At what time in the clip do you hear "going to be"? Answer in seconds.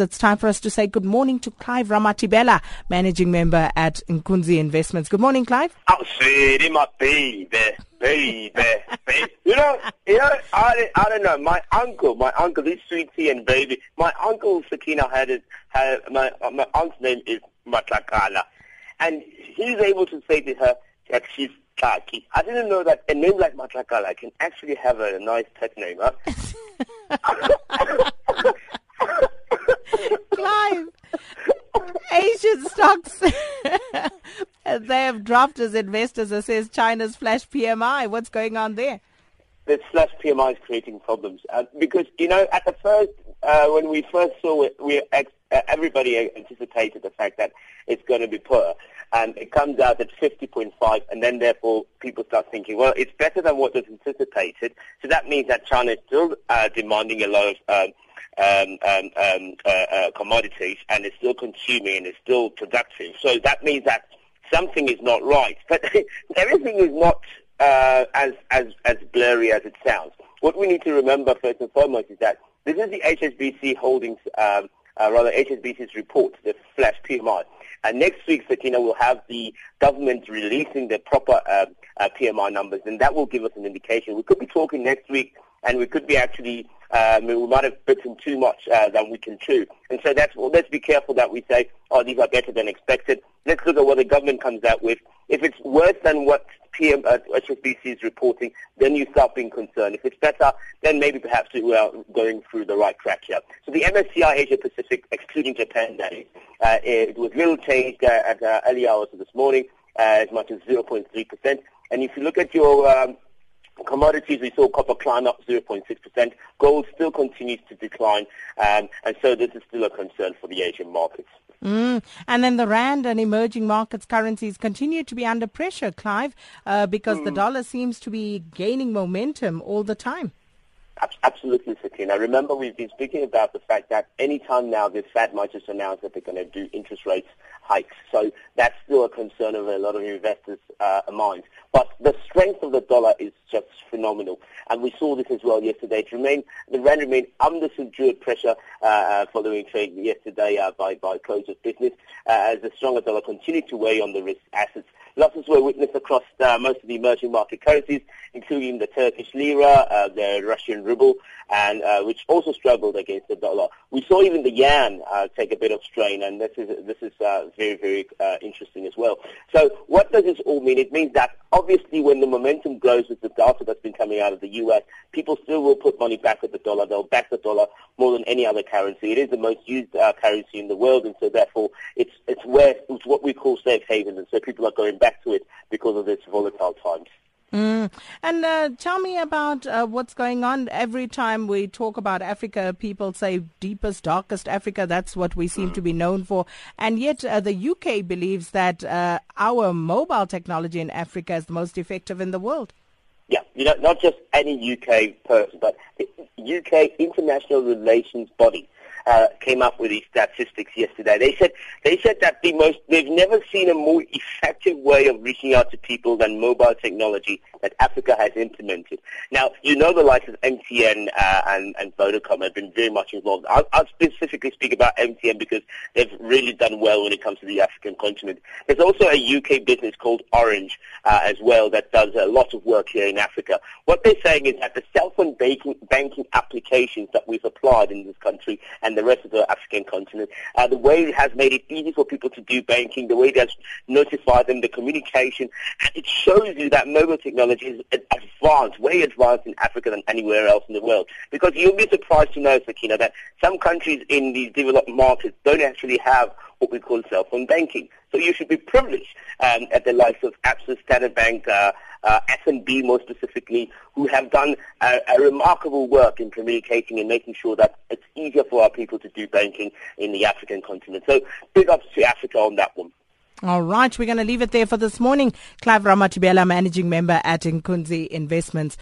48.08-48.38